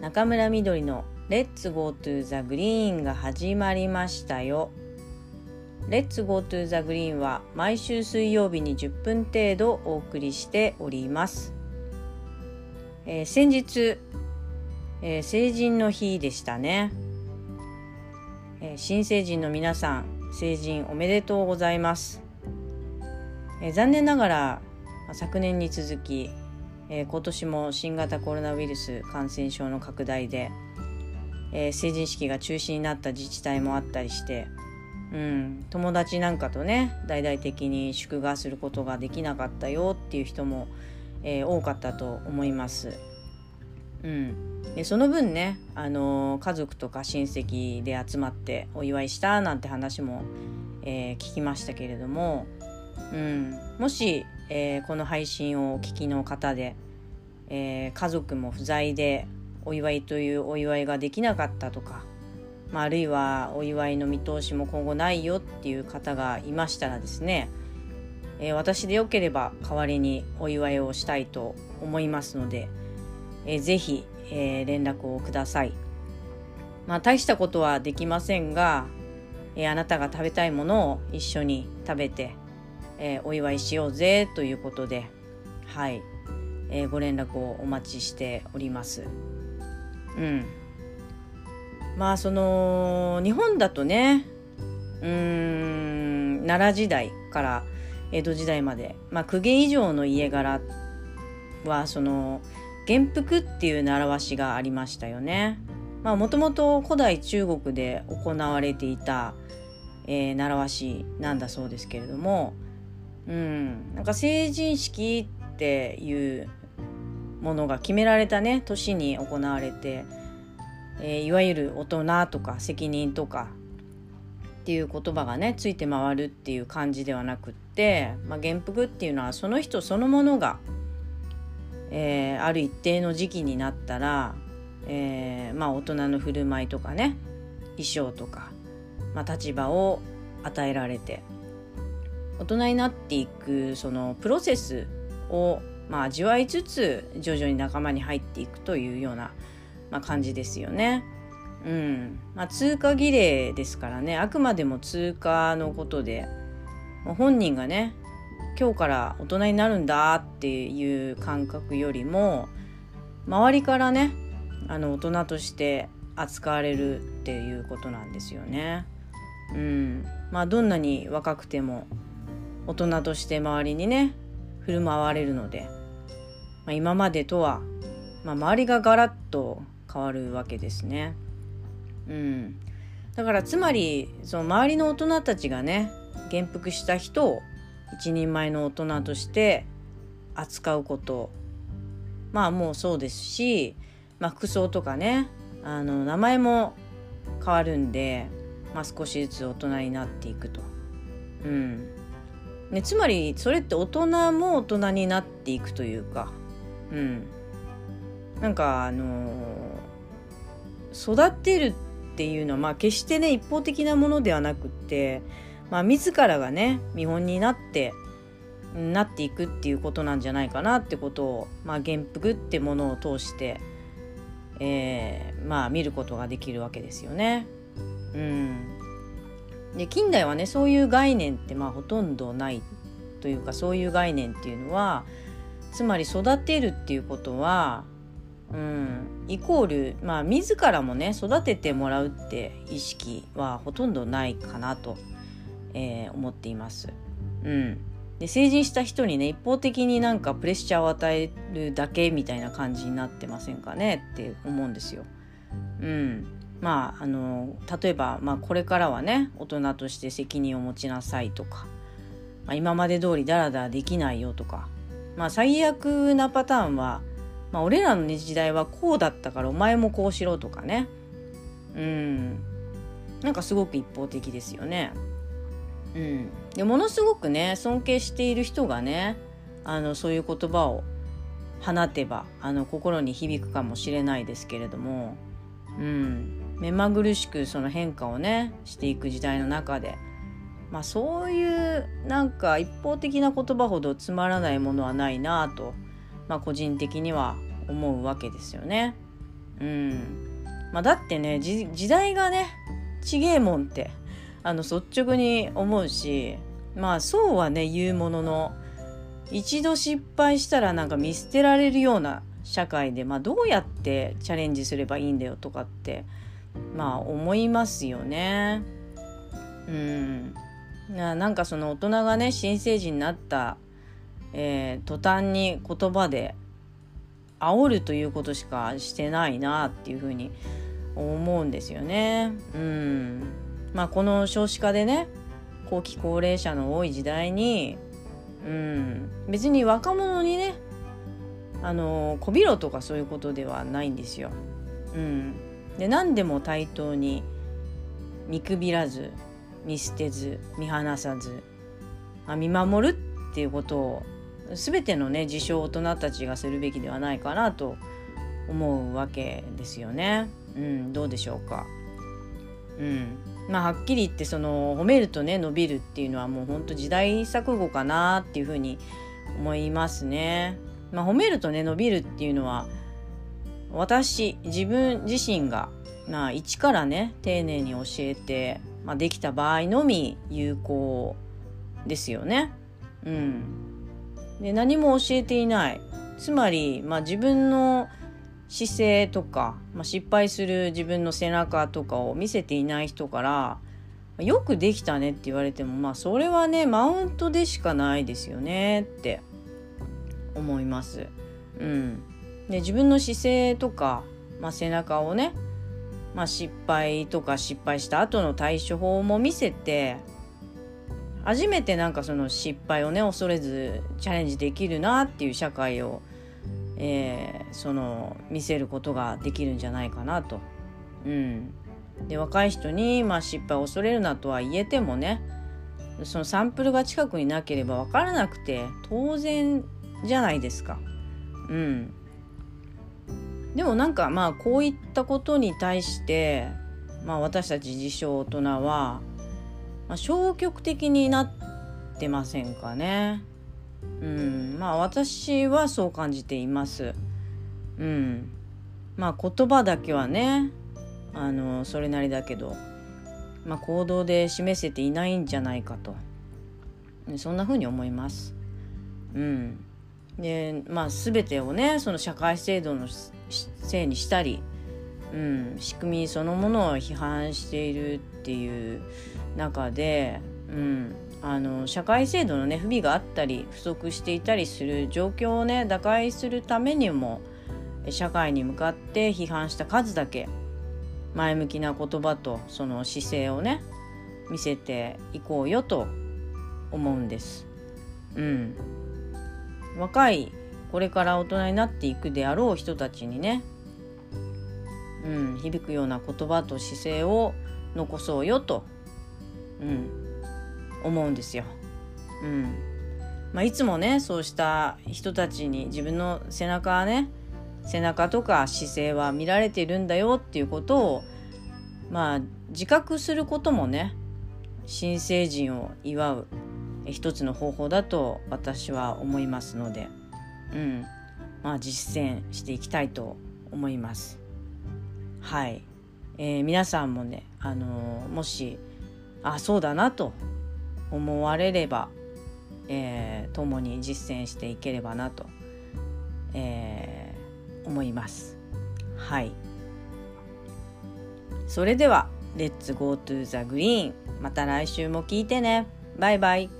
[0.00, 4.70] 仲村之菊の Let's go to the GREEN が始まりましたよ。
[5.90, 11.52] Let's go to the GREEN は毎週水曜日に10分程度お送りしております。
[13.04, 13.98] えー、先日、
[15.02, 16.92] えー、成人の日でしたね、
[18.62, 22.22] えー、新成人の皆さん成人おめでとうございます、
[23.62, 24.62] え残念ながら
[25.12, 26.30] 昨年に続き、
[26.90, 30.50] え今年も新型コロナウイルス感染症の拡大で、
[31.52, 34.46] え成人式が中止になった自治体もあったりして
[35.12, 40.68] うん、友達なんかとね大々的に祝賀することができなかったよっていう人も、
[41.22, 42.92] えー、多かったと思います。
[44.02, 50.22] うん、でその分ね、あの、家族とか親戚で集まってお祝いしたなんて話も、
[50.82, 52.46] え、聞きましたけれども、
[53.12, 56.76] うん、もし、えー、この配信をお聞きの方で、
[57.48, 59.26] え家族も不在で
[59.64, 62.02] お祝いというお祝いができなかったとか、
[62.72, 67.48] まあ、あるいはお祝いの見通しも今後ないよっていう方がいましたらですね、
[68.40, 72.68] え私でよければ代わりにお祝いをしたいと思いますので、
[73.46, 75.72] えー、ぜひ、えー、連絡をください。
[76.86, 78.86] まあ大したことはできませんが、
[79.54, 82.34] えー、あなたが食べたいものを一緒に食べて、
[83.00, 85.06] えー、お祝いしようぜということで、
[85.66, 86.02] はい、
[86.70, 89.04] えー、ご連絡をお待ちしております。
[90.16, 90.44] うん。
[91.96, 94.24] まあその日本だとね、
[95.02, 97.64] うーん奈良時代から
[98.12, 100.60] 江戸時代まで、まあ、公家以上の家柄
[101.64, 102.40] はその
[102.86, 105.58] 元服っていう習わしがありましたよね。
[106.02, 109.34] まあもともと古代中国で行われていた、
[110.06, 112.54] えー、習わしなんだそうですけれども、
[113.30, 116.48] うん、なんか成人式っていう
[117.40, 120.04] ものが決められたね年に行われて、
[121.00, 123.48] えー、いわゆる大人とか責任とか
[124.60, 130.58] っていう言葉がねついて回るっていう感じではなくって、まあ、元服っていうのはその人そのものが
[131.90, 134.34] えー、ある一定の時期になったら、
[134.86, 137.16] えー、まあ大人の振る舞いとかね
[137.76, 138.50] 衣装とか、
[139.14, 140.00] まあ、立場を
[140.44, 141.22] 与えられて
[142.40, 144.86] 大人になっていくそのプロセス
[145.28, 149.32] を、まあ、味わいつつ徐々に仲間に入っていくというような、
[149.90, 151.04] まあ、感じですよね。
[151.66, 156.26] うんまあ、通過儀礼ですからねあくまでも通過のことで
[157.04, 157.94] 本人がね
[158.58, 162.48] 今日から大人になるんだっていう感覚よりも
[163.26, 164.12] 周りからね
[164.68, 168.86] あの大人として扱われるっていうことなんですよね。
[169.54, 171.86] うん、まあどんなに若くても
[172.70, 174.14] 大人として周りにね
[174.60, 175.68] 振る舞われるので、
[176.64, 177.60] まあ、今までとは、
[178.24, 181.16] まあ、周りがガラッと変わるわけですね。
[182.08, 182.60] うん、
[183.16, 185.90] だからつまりその周りの大人たちがね
[186.30, 187.40] 元服した人を
[187.98, 189.66] 一人前の大人として
[190.36, 191.30] 扱うこと
[192.30, 193.74] まあもうそうですし、
[194.20, 195.28] まあ、服装とかね
[195.64, 196.74] あの名前も
[197.44, 198.28] 変わるんで、
[198.74, 200.60] まあ、少しずつ大人になっていくと。
[201.44, 201.99] うん
[202.70, 206.30] ね、つまりそれって大人も大人になっていくというか、
[206.92, 207.26] うん、
[208.40, 211.74] なんかあのー、育てる
[212.12, 215.22] っていうのは、まあ、決してね一方的なものではなくって
[215.70, 217.94] まあ、自らがね見本になって
[218.74, 223.60] なっていくっていうことなんじゃないかなってことを、まあ、元服ってものを通して、
[224.60, 227.46] えー、まあ見ることができるわけですよね。
[228.14, 228.79] うん、
[229.76, 232.62] で近代はねそういう概念ってまあほとんどない
[233.20, 235.04] というかそういう概念っていうのは
[235.72, 237.84] つまり育てるっていうことは、
[238.52, 244.96] うん、イコールまあ自らもね育ててもらうって意識はほとんどないかなと。
[245.74, 246.92] えー、思っています。
[247.44, 247.78] うん、
[248.18, 255.04] で成人した人にね一方的になんかプレッシャーを与えるだけみたいな感じになってませんかねって思うんですよ。
[255.80, 256.26] うん、
[256.60, 261.66] まああの例えば、まあ、これからはね大人として責任を持ちなさいとか、
[262.46, 264.68] まあ、今まで通りダラダラできないよとか、
[265.16, 267.00] まあ、最悪なパターンは、
[267.52, 270.86] まあ、俺らの時代はこうだったからお前もこうしろとかね。
[271.74, 272.38] うん。
[273.22, 274.92] なんかすごく一方的ですよね。
[275.94, 279.16] うん、でものすごくね尊敬している人がね
[279.64, 280.84] あのそういう言葉を
[281.60, 285.16] 放てばあの心に響くかもしれないですけれども、
[285.78, 289.96] うん、目まぐるしくその変化をねしていく時代の中で、
[290.70, 295.74] まあ、そういうなんか一方的な言葉ほどつまらないものはないなと、
[296.28, 297.36] まあ、個人的には
[297.68, 298.94] 思うわけですよね。
[299.60, 300.30] うん
[300.72, 302.46] まあ、だってね時代がね
[303.02, 303.90] ちげえもんって
[304.42, 306.38] あの率直に思うし
[306.76, 308.52] まあそうはね言うものの
[309.30, 316.04] 一度失敗したらなんか見捨てられるような社会で、まあ、どうやってチャレンジすればいいんだよとかって
[316.76, 318.62] まあ思いますよね。
[319.68, 320.34] うん
[320.88, 323.56] なんかその大人がね新成人になった、
[324.32, 326.34] えー、途端に言葉で
[327.38, 330.32] 煽るということしかしてないなっていうふうに
[330.96, 332.32] 思うんですよね。
[332.54, 333.22] うん
[333.72, 335.06] まあ、この少子化でね
[335.70, 337.78] 後期高齢者の多い時代に、
[338.44, 340.54] うん、別に若者にね
[341.62, 344.30] あのこびろとかそういうことではないんですよ。
[344.94, 345.34] うん、
[345.78, 347.22] で何でも対等に
[348.28, 349.10] 見くびらず
[349.64, 351.42] 見捨てず見放さず、
[352.26, 352.98] まあ、見守る
[353.30, 354.02] っていうことを
[354.52, 357.76] 全てのね自称大人たちがするべきではないかなと
[358.48, 360.28] 思うわけですよね。
[360.56, 361.66] うん、どうでしょうか。
[362.78, 363.18] うん、
[363.48, 368.78] まあはっきり言ってその褒めるとね伸びるっていうのはもうほんと時代錯誤かなっていうふうに
[369.38, 370.58] 思いますね。
[370.90, 372.66] まあ、褒めるとね伸びるっていうのは
[373.72, 375.68] 私自分自身が、
[376.08, 381.16] まあ、一からね丁寧に教えて、まあ、できた場合のみ有効
[381.86, 382.52] ですよね。
[383.04, 383.42] うん、
[384.40, 385.80] で何も教えていない
[386.18, 387.88] つまり、まあ、自分の
[388.48, 393.58] 姿勢とか、まあ、失敗する自分の背中とかを見せていない人から
[394.18, 399.22] よくできたねって言われてもまあそれはねマウントでしかないですよねって
[400.34, 401.06] 思います。
[401.58, 402.02] うん、
[402.50, 404.02] で自分の姿勢とか、
[404.40, 405.32] まあ、背中をね、
[406.14, 409.96] まあ、失敗とか失敗した後の対処法も見せて
[411.24, 416.02] 初めてなんかその失敗をね恐れずチャレンジできるなっていう社会を
[416.82, 420.40] えー、その見せることができるんじゃないかなと。
[421.04, 421.52] うん、
[422.08, 425.22] で若い人に、まあ、失敗を恐れるなとは言えてもね
[426.04, 429.64] そのサンプルが近くになければ分からなくて当然
[430.04, 430.78] じゃないですか。
[431.50, 431.94] うん、
[433.54, 436.48] でもなんかまあこういったことに対して、
[437.04, 439.00] まあ、私たち自称大人は、
[439.88, 443.22] まあ、消極的になってませんかね。
[444.02, 446.94] うんまあ私はそう感じています。
[447.78, 448.30] うん、
[448.96, 450.50] まあ言葉だけはね
[451.14, 452.56] あのそれなりだけど、
[453.46, 455.94] まあ、行動で示せていないんじゃないかと
[457.16, 458.34] そんな風に思います。
[459.14, 459.64] うん、
[460.18, 462.88] でまあ全てをねその社会制度の
[463.28, 464.42] せいにしたり、
[465.12, 468.82] うん、仕組みそのものを批判しているっていう
[469.36, 477.20] 中で、うん、あの社会制度のね不備があったり不足していたりする状況をね打開するためにも
[477.88, 480.28] 社会に向かって批判した数だけ
[481.14, 483.62] 前向きな言葉とその姿勢をね
[484.30, 485.88] 見せていこうよと
[486.70, 487.46] 思うんです。
[488.14, 488.54] うん、
[489.78, 490.32] 若い
[490.72, 493.42] これから大人になっていくであろう人たちにね、
[495.04, 497.34] うん、響くような言葉と姿勢を
[497.74, 498.64] 残そうよと、
[499.60, 499.90] うん、
[500.84, 501.44] 思うんですよ。
[502.22, 502.54] うん。
[503.32, 507.08] まあ、いつもねそうした人たちに自分の背中はね
[507.64, 511.02] 背中とか姿勢は見られてるんだよっていうことを
[511.90, 513.94] まあ自覚することもね
[514.66, 516.26] 新成人を祝う。
[516.86, 519.88] 一つの方法だと私は思いますので、
[520.54, 520.86] うん
[521.42, 523.16] まあ、実践していきたいと
[523.50, 524.18] 思います。
[525.20, 525.62] はい、
[526.18, 528.58] えー、皆さんもね、あのー、もし
[529.22, 530.12] あそうだなと
[530.90, 531.88] 思われれば、
[532.68, 535.26] えー、共に実践していければなと、
[536.34, 538.36] えー、思います。
[538.96, 539.32] はい。
[541.46, 543.94] それでは、 Let's go to the GREEN。
[544.20, 545.66] また来週も聞いてね。
[545.98, 546.59] バイバイ。